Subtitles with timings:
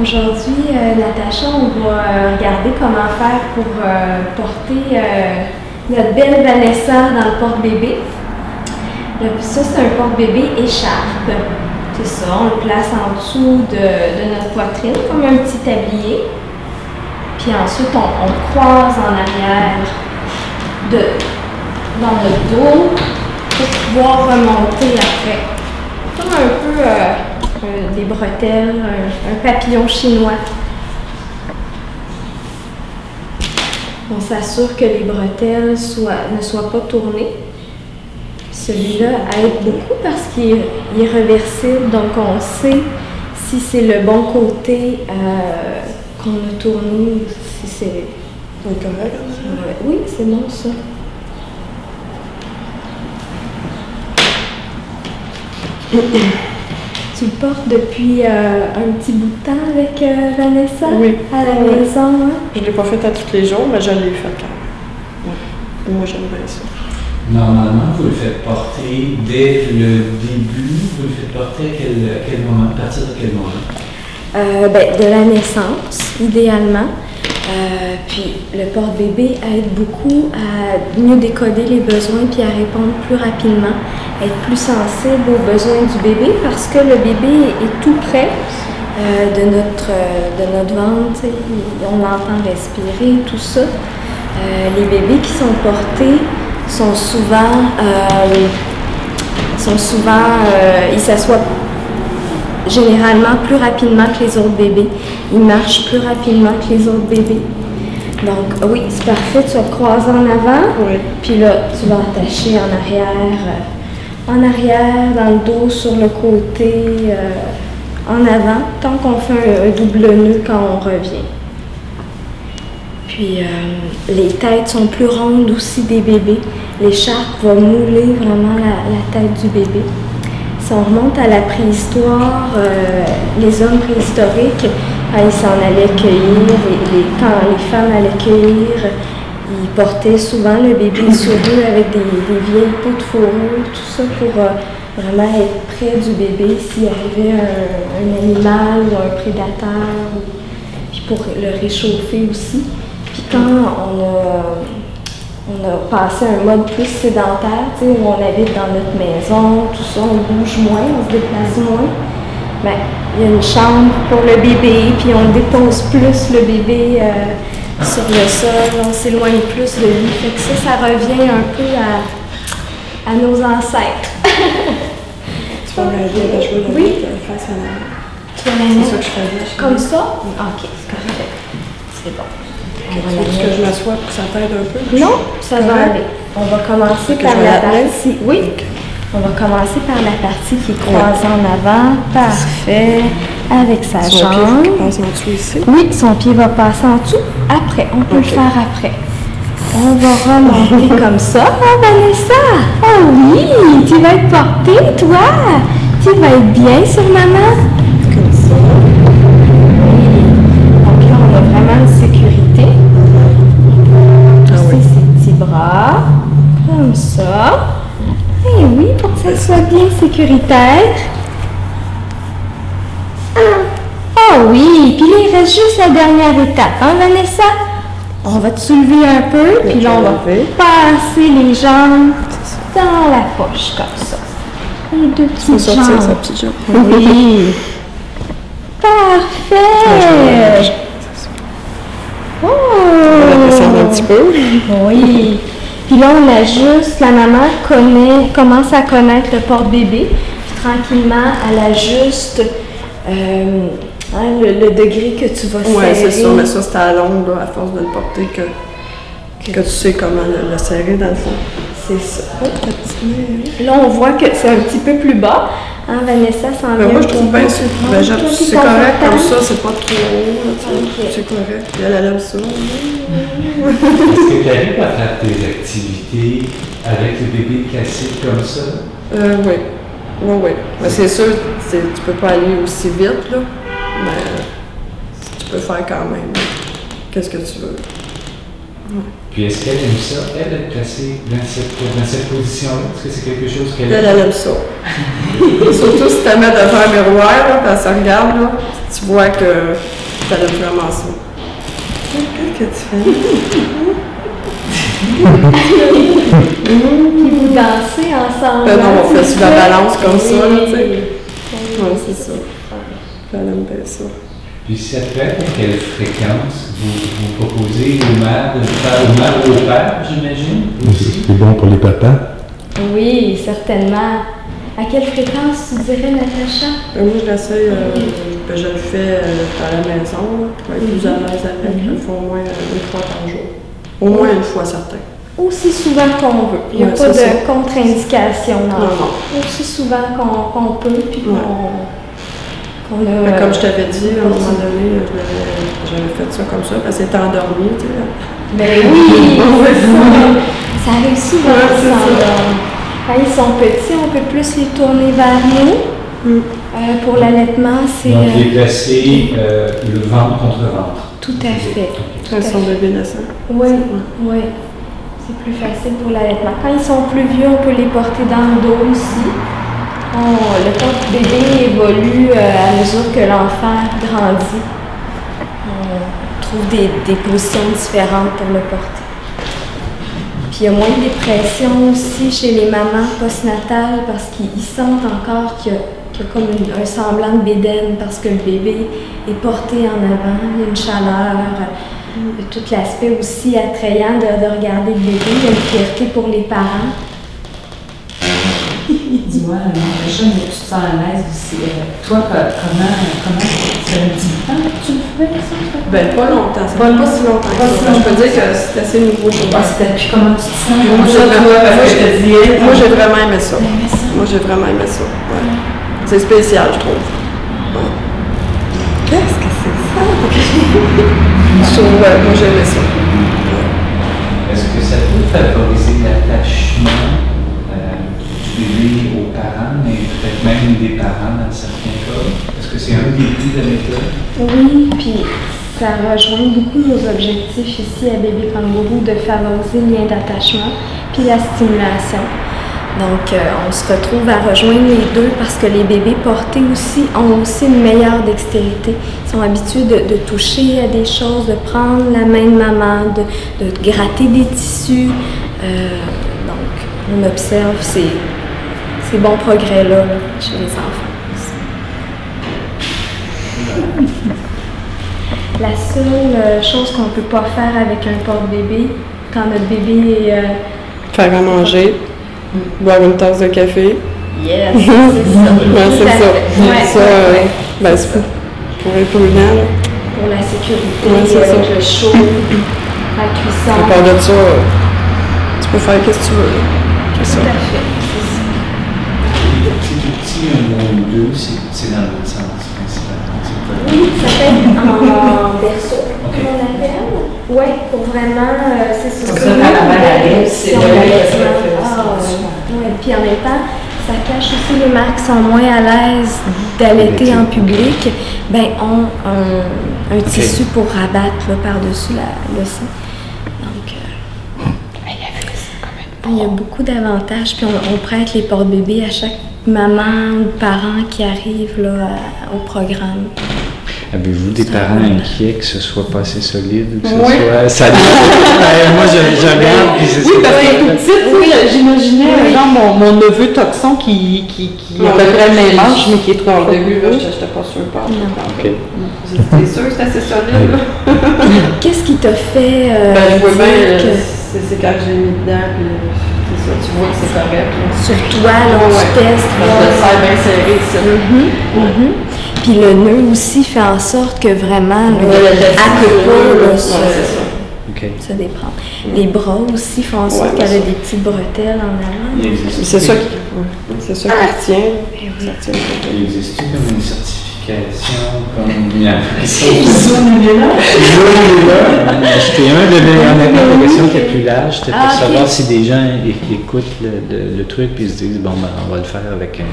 [0.00, 5.00] Aujourd'hui, euh, Natacha, on va euh, regarder comment faire pour euh, porter
[5.88, 7.98] notre belle Vanessa dans le porte-bébé.
[9.40, 11.30] Ça, c'est un porte-bébé écharpe.
[11.96, 16.24] C'est ça, on le place en dessous de, de notre poitrine, comme un petit tablier.
[17.38, 19.78] Puis ensuite, on, on croise en arrière
[20.90, 20.98] de,
[22.00, 22.90] dans notre dos
[23.50, 25.38] pour pouvoir remonter après.
[26.18, 27.33] Comme un peu
[27.64, 30.32] euh, des bretelles, un, un papillon chinois.
[34.16, 37.28] On s'assure que les bretelles soient- ne soient pas tournées.
[38.52, 39.08] Celui-là
[39.38, 42.80] aide beaucoup parce qu'il est, est réversible, donc on sait
[43.48, 45.82] si c'est le bon côté euh,
[46.22, 47.22] qu'on a tourné,
[47.60, 48.04] si c'est...
[48.66, 49.14] C'est correct.
[49.14, 49.74] hein?
[49.84, 50.70] Oui, c'est bon ça.
[57.24, 60.88] Tu le portes depuis euh, un petit bout de temps avec euh, Vanessa?
[61.00, 61.14] Oui.
[61.32, 61.70] à la Oui.
[61.80, 62.00] maison.
[62.00, 62.30] hein?
[62.54, 65.96] Je ne l'ai pas fait à tous les jours, mais je l'ai fait quand même.
[65.96, 66.60] Moi, j'aime bien ça.
[67.32, 69.88] Normalement, vous le faites porter dès le
[70.20, 70.68] début.
[70.98, 73.48] Vous le faites porter à quel, à quel moment, à partir de quel moment?
[74.36, 76.88] Euh, ben, de la naissance, idéalement.
[77.46, 83.16] Euh, puis le porte-bébé aide beaucoup à mieux décoder les besoins puis à répondre plus
[83.16, 83.76] rapidement,
[84.22, 88.30] être plus sensible aux besoins du bébé parce que le bébé est tout près
[88.98, 91.20] euh, de, notre, euh, de notre ventre,
[91.92, 93.60] on l'entend respirer, tout ça.
[94.76, 96.20] Les bébés qui sont portés
[96.68, 97.70] sont souvent,
[99.56, 100.12] sont souvent,
[100.92, 101.38] ils s'assoient
[102.68, 104.88] généralement plus rapidement que les autres bébés.
[105.32, 107.40] Ils marchent plus rapidement que les autres bébés.
[108.24, 110.94] Donc oui, c'est parfait, tu vas te croiser en avant, Oui.
[111.22, 116.08] puis là, tu vas attacher en arrière, euh, en arrière, dans le dos, sur le
[116.08, 116.72] côté,
[117.10, 117.30] euh,
[118.08, 121.24] en avant, tant qu'on fait un, un double nœud quand on revient.
[123.08, 126.40] Puis euh, les têtes sont plus rondes aussi des bébés.
[126.80, 129.80] L'écharpe va mouler vraiment la, la tête du bébé.
[130.64, 133.04] Si on remonte à la préhistoire, euh,
[133.38, 134.66] les hommes préhistoriques,
[135.12, 138.70] quand ils s'en allaient cueillir, les- les- quand les femmes allaient cueillir,
[139.62, 143.90] ils portaient souvent le bébé sur eux avec des, des vieilles peaux de fourrure, tout
[143.96, 144.48] ça pour euh,
[144.96, 149.90] vraiment être près du bébé s'il arrivait un, un animal ou un prédateur,
[150.90, 152.62] puis pour le réchauffer aussi.
[153.12, 154.56] Puis quand on a,
[155.48, 159.66] on a passé un mode plus sédentaire, tu sais, où on habite dans notre maison,
[159.72, 161.88] tout ça, on bouge moins, on se déplace moins.
[162.62, 162.72] Ben,
[163.16, 167.84] il y a une chambre pour le bébé, puis on dépose plus le bébé euh,
[167.84, 170.08] sur le sol, on s'éloigne plus de lui.
[170.20, 174.10] Fait que ça, ça revient un peu à, à nos ancêtres.
[174.24, 177.04] Tu vas m'aider à jouer la Oui.
[177.28, 179.56] face à la Tu vas C'est ça que je faisais.
[179.58, 180.16] comme ça?
[180.24, 181.30] Ok, c'est correct.
[182.02, 182.43] C'est bon.
[182.96, 184.98] Est-ce que je m'assois pour que ça t'aide un peu?
[185.00, 186.04] Non, ça va aller.
[186.36, 188.16] On va commencer par la partie.
[188.24, 188.40] Oui.
[189.16, 191.94] On va commencer par la partie qui est croisée en avant.
[192.12, 193.02] Parfait.
[193.50, 194.76] Avec sa Son pied jambe.
[194.78, 195.58] passe en dessous ici.
[195.68, 197.22] Oui, son pied va passer en dessous.
[197.48, 198.92] Après, on peut le faire après.
[199.76, 201.44] On va remonter comme ça.
[201.46, 202.42] Ah, Vanessa!
[202.82, 203.84] Oh oui!
[203.86, 205.18] Tu vas être portée, toi!
[206.02, 207.54] Tu vas être bien sur maman?
[208.12, 208.54] Comme ça.
[210.84, 212.66] Donc là, on a vraiment une sécurité.
[212.66, 214.76] Ah oui.
[214.76, 216.02] Pousser ses petits bras,
[216.94, 217.66] comme ça.
[218.46, 220.94] Eh oui, pour que ça soit bien sécuritaire.
[223.36, 227.42] Ah oui, puis là, il reste juste la dernière étape, hein, Vanessa?
[228.24, 230.12] On va te soulever un peu, puis là, on va
[230.56, 232.12] passer les jambes
[232.74, 234.16] dans la poche, comme ça.
[234.92, 236.16] Les deux petites sortir sa jambes.
[236.20, 236.52] petite jambe.
[236.68, 237.54] Oui.
[238.80, 239.56] Parfait.
[242.42, 242.46] Oh.
[242.46, 244.32] On va descendre un petit peu.
[244.86, 245.40] Oui.
[245.86, 247.00] Puis là, on ajuste.
[247.00, 250.08] La maman connaît, commence à connaître le porte-bébé.
[250.10, 252.42] Puis tranquillement, elle ajuste
[253.08, 253.66] euh,
[254.16, 256.10] hein, le, le degré que tu vas Ouais, serrer.
[256.10, 258.42] c'est ça, mais ça, c'est à longue, là, à force de le porter, que,
[259.52, 261.30] que tu sais comment le, le serrer, dans le fond.
[261.86, 262.22] C'est ça.
[262.42, 262.46] Oh,
[263.62, 265.50] Là, on voit que c'est un petit peu plus bas.
[265.86, 266.76] Hein, Vanessa s'en hein.
[266.78, 266.86] vient.
[266.86, 269.94] Ben, moi, je un trouve bien plus Ben, c'est correct comme ça, c'est pas trop
[269.94, 270.56] haut.
[271.14, 271.66] C'est correct.
[271.72, 272.38] Puis elle, elle aime ça.
[272.38, 276.48] Est-ce que tu arrives à faire tes activités
[276.86, 278.60] avec le bébé classique comme ça?
[279.14, 279.52] Euh, oui.
[280.22, 280.50] Oui, oui.
[280.80, 281.26] Mais c'est sûr,
[281.68, 283.38] c'est- tu peux pas aller aussi vite, là.
[284.04, 284.22] Mais
[285.38, 286.32] tu peux faire quand même.
[287.12, 287.76] Qu'est-ce que tu veux.
[289.30, 292.82] Puis est-ce qu'elle aime ça, elle, être placée dans cette, dans cette position-là?
[292.94, 294.50] Est-ce que c'est quelque chose qu'elle Elle, elle aime ça.
[295.72, 298.52] Surtout si tu la mets devant un miroir, là, puis elle se regarde, là,
[298.96, 299.74] tu vois que
[300.28, 301.10] tu aimes vraiment ça.
[302.56, 303.10] Qu'est-ce que tu fais?
[306.64, 308.64] Puis vous dansez ensemble.
[308.66, 310.86] Ben non, on hein, fait c'est sur la balance comme ça, là, tu sais.
[310.90, 311.82] Oui.
[311.82, 312.32] Ouais, c'est ça.
[313.32, 314.04] Elle aime bien ça.
[314.66, 316.90] Puis cette fête, à quelle fréquence vous,
[317.20, 320.68] vous proposez aux mères de le faire aux mères ou au père, j'imagine?
[321.26, 322.36] C'est bon pour les papas.
[322.94, 324.22] Oui, certainement.
[324.76, 326.66] À quelle fréquence tu dirais, Natacha?
[326.94, 327.90] Ben, moi, je l'essaye, euh,
[328.48, 331.84] ben, je le fais euh, à la maison, là, pour être plus à l'aise avec.
[331.84, 333.40] Je le fais au moins euh, une fois par jour.
[334.00, 334.96] Au moins une fois, certain.
[335.36, 336.58] Aussi souvent qu'on veut.
[336.72, 339.40] Il n'y a Ouais, pas de contre-indication dans Non, non.
[339.40, 341.70] Aussi souvent qu'on peut, puis qu'on qu'on
[343.02, 343.32] a...
[343.38, 345.02] Comme je t'avais dit, à un moment donné,
[345.84, 348.56] j'avais fait ça comme ça, parce qu'elle était endormie, tu sais.
[348.56, 349.40] Ben oui,
[350.84, 350.90] ça.
[350.92, 352.54] Arrive souvent Ouais.
[353.06, 355.94] Quand ils sont petits, on peut plus les tourner vers nous.
[356.24, 356.38] Mm.
[356.38, 361.08] Euh, pour l'allaitement, c'est Donc, euh, les placer euh, le ventre contre ventre.
[361.20, 361.90] tout à fait.
[362.30, 363.18] Quand ils sont bébés naissants.
[363.50, 363.68] Oui,
[364.22, 364.38] oui.
[365.26, 366.52] C'est plus facile pour l'allaitement.
[366.62, 369.28] Quand ils sont plus vieux, on peut les porter dans le dos aussi.
[370.16, 374.62] On- le corps bébé évolue euh, à mesure que l'enfant grandit.
[375.66, 379.02] On trouve des, des positions différentes pour le porter.
[380.50, 385.04] Puis il y a moins de dépression aussi chez les mamans postnatales parce qu'ils sentent
[385.04, 385.78] encore qu'il y a,
[386.32, 386.46] comme
[386.80, 388.86] un semblant de bédaine parce que le bébé
[389.28, 394.26] est porté en avant, il y a une chaleur, euh, tout l'aspect aussi attrayant de,
[394.46, 396.92] de regarder le bébé, il y a une fierté pour les parents.
[399.44, 401.60] Dis-moi, Natacha, mais tu te sens à l'aise aussi.
[401.68, 405.52] Euh, Toi, co- comment, comment, ça fait un petit temps que tu le fais, ça?
[405.92, 407.52] Ben, pas longtemps, ça Pas pas si longtemps.
[407.52, 407.76] pas ça.
[407.76, 408.24] si Je peux longtemps.
[408.24, 409.60] dire que c'est assez nouveau pour moi.
[409.76, 410.80] Puis comment tu te sens?
[410.80, 413.56] Moi, j'ai vraiment- toi, parce que je te disais, Moi, j'ai vraiment aimé ça.
[413.60, 414.00] aimé ça?
[414.16, 415.04] Moi, j'ai vraiment aimé ça.
[415.04, 415.44] ouais.
[416.08, 417.04] C'est spécial, je trouve.
[417.04, 417.92] Ouais.
[419.12, 420.00] Qu'est-ce que c'est ça?
[421.68, 422.80] je trouve, moi, j'ai aimé ça.
[424.56, 427.12] Est-ce que ça peut favoriser l'attachement
[429.18, 432.24] aux parents, mais peut-être même des parents dans certains cas?
[432.58, 434.10] Est-ce que c'est un des buts de la méthode?
[434.38, 435.24] Oui, puis
[435.78, 440.72] ça rejoint beaucoup nos objectifs ici à Bébé Kangourou de favoriser le lien d'attachement
[441.12, 442.20] puis la stimulation.
[442.98, 447.06] Donc, euh, on se retrouve à rejoindre les deux parce que les bébés portés aussi
[447.16, 448.94] ont aussi une meilleure dextérité.
[449.26, 453.64] Ils sont habitués de, toucher à des choses, de prendre la main de maman, de,
[453.82, 455.10] gratter des tissus.
[455.64, 455.88] Euh,
[456.46, 458.06] donc, on observe ces,
[459.14, 460.04] ces bons progrès-là là,
[460.40, 461.10] chez les enfants.
[465.60, 468.88] La seule euh, chose qu'on ne peut pas faire avec un porte-bébé,
[469.32, 470.32] quand notre bébé est...
[470.32, 470.42] euh,
[471.12, 471.94] Faire à manger,
[472.80, 473.96] boire une tasse de café.
[474.44, 474.92] Yes, c'est ça.
[475.96, 476.10] C'est ça.
[476.10, 477.46] Ouais, ça, ouais, euh, ouais.
[477.80, 479.54] ben, c'est pour être prudent.
[479.54, 479.62] là.
[480.18, 481.74] Pour la sécurité, Ouais, c'est avec ça.
[481.76, 482.18] le chaud,
[483.16, 483.88] la À cuisson.
[483.88, 484.32] part de ça,
[485.62, 486.50] tu peux faire ce que tu veux.
[487.14, 488.03] Tout à fait.
[490.34, 492.42] Outils, un mot ou deux, c'est c'est dans l'autre sens,
[493.90, 496.34] Oui, ça fait en berceau, Ok.
[496.40, 497.06] on appelle.
[497.50, 499.32] Oui, pour vraiment, euh, c'est ça.
[499.32, 500.78] Comme ça, quand la arrive, c'est Ah.
[502.70, 503.62] Ouais, Puis en même temps,
[504.06, 506.38] ça cache aussi les mères qui sont moins à l'aise
[506.78, 508.08] d'allaiter en public.
[508.50, 512.88] Ben, ont un, un tissu pour rabattre là, par-dessus la- le sein.
[513.62, 514.70] Donc, euh,
[516.30, 517.56] il y a beaucoup d'avantages.
[517.56, 521.90] Puis on, on prête les porte-bébés à chaque maman ou parent qui arrive là,
[522.50, 523.28] à- au programme.
[524.12, 527.20] Avez-vous des parents inquiets que ce soit pas assez solide ou que ce Oui.
[527.20, 527.68] soit.
[527.68, 527.84] Ça...
[527.86, 532.52] Ouais, moi, je, je regarde, puis c'est Oui, parce que tout de suite, oui, j'imaginais
[532.52, 536.06] genre mon, mon neveu toxon qui, qui, qui a à peu près le même âge,
[536.10, 537.82] mais qui est trois Au fois début, plus là, j'étais j'étais pas sûre.
[537.92, 538.06] Pas.
[538.06, 538.70] Ok.
[538.70, 541.12] T'es sûr que c'est assez solide, là?
[541.80, 545.66] Qu'est-ce qui t'a fait euh, Ben, je vois bien, que c'est quand j'ai mis dedans,
[545.76, 545.86] puis
[546.64, 547.70] ça, tu vois que c'est correct.
[547.78, 547.86] là.
[548.04, 549.30] sur toi, là, Ouais, tu ouais.
[549.30, 550.98] testes, Parce que voir- le serre bien serré, ça.
[551.78, 552.12] Mhm.
[552.62, 555.42] Puis le nœud aussi fait en sorte que vraiment, là, Ouais, peut
[556.24, 557.44] pas là, Ouais, se, c'est ça.
[557.90, 558.02] Ok.
[558.20, 558.72] se déprendre.
[559.14, 562.54] Les bras aussi font en sorte Ouais, qu'elle a des petites bretelles en avant.
[562.82, 564.84] C'est ça qui, ouais, c'est ça qui retient.
[565.40, 565.80] Ça tient.
[566.16, 569.66] Il existe comme une certification, comme une application?
[572.40, 575.48] C'était un de mes, honnêtement, la question qui est plus large, c'était pour Ah, savoir
[575.48, 576.02] si des gens
[576.50, 579.64] écoutent le truc puis se disent bon ben on va le faire avec un,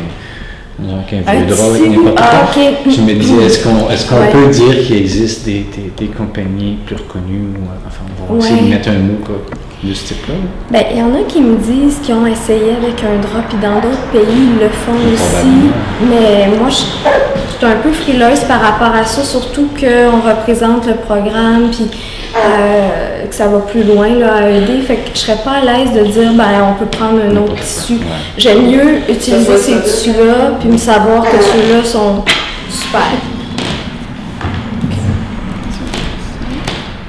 [0.81, 2.61] Disons qu'un Un vieux tissu, n'importe ah, quoi.
[2.63, 2.91] ok.
[2.95, 4.31] Je me dis, est-ce qu'on est qu'on Ouais.
[4.31, 8.39] peut dire qu'il existe des, des, des compagnies plus reconnues ou euh, enfin on va
[8.39, 9.35] essayer de mettre un mot quoi,
[9.83, 10.33] de ce type-là.
[10.71, 13.57] Ben, il y en a qui me disent qu'ils ont essayé avec un drap, puis
[13.61, 14.21] dans d'autres pays,
[14.55, 15.71] ils le font aussi.
[16.09, 16.77] Mais moi, je
[17.61, 21.85] je suis un peu frileuse par rapport à ça, surtout qu'on représente le programme, puis
[22.35, 24.81] euh, que ça va plus loin là, à aider.
[24.81, 27.55] Fait que je serais pas à l'aise de dire, ben, on peut prendre un autre
[27.55, 27.93] tissu.
[27.93, 27.99] Ouais.
[28.37, 32.23] J'aime mieux utiliser ces tissus-là, puis me savoir que ceux-là sont
[32.69, 33.01] super.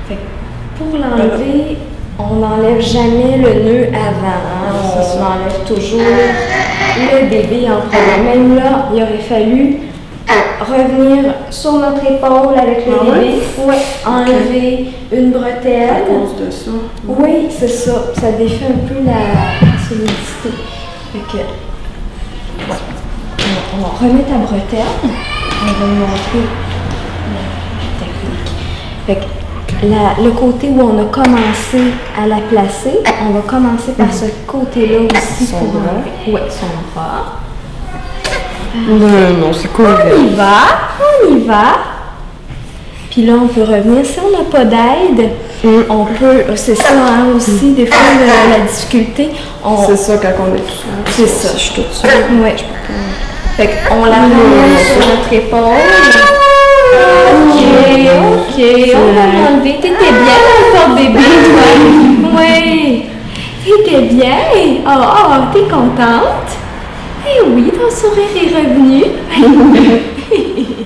[0.08, 1.76] Fait que pour l'enlever,
[2.18, 4.38] on n'enlève jamais le nœud avant.
[4.38, 4.72] hein.
[4.96, 8.36] On enlève toujours le bébé en premier.
[8.36, 9.78] Même là, il aurait fallu
[10.60, 13.66] revenir sur notre épaule avec le Ah.
[13.66, 16.04] Ouais, enlever une À bretelle.
[16.06, 16.70] cause de ça.
[17.06, 17.92] Oui, c'est ça.
[18.20, 20.50] Ça défait un peu la solidité.
[21.12, 22.78] Fait que, ouais.
[23.74, 24.86] on, on remet ta bretelle.
[25.04, 26.46] On va montrer
[27.34, 28.50] la technique.
[29.06, 32.98] Fait que la- le côté où on a commencé à la placer,
[33.28, 35.92] on va commencer par ce côté-là aussi Son pour bras.
[36.28, 37.40] Ouais, son bras.
[38.74, 39.86] Non, non, c'est cool.
[39.86, 40.52] On y va,
[41.24, 41.64] on y va.
[43.10, 44.04] Puis là, on peut revenir.
[44.06, 45.30] Si on n'a pas d'aide,
[45.90, 49.30] on peut, c'est ça hein, aussi, des fois, la, la difficulté,
[49.64, 51.26] on, C'est ça quand on est tout seul.
[51.26, 51.48] c'est ça.
[51.54, 52.10] Je suis toute seule.
[52.42, 52.56] Ouais.
[53.56, 55.60] Fait qu'on la remet sur notre épaule.
[56.94, 57.60] Ok,
[58.32, 58.64] ok,
[58.94, 59.74] on va l'enlever.
[59.80, 60.38] T'étais bien
[60.72, 62.38] dans porte-bébé, toi.
[62.38, 63.04] Oui.
[63.64, 64.36] T'étais bien.
[64.86, 66.50] Oh, oh, t'es contente?
[67.26, 69.04] Eh oui, sourire est revenu.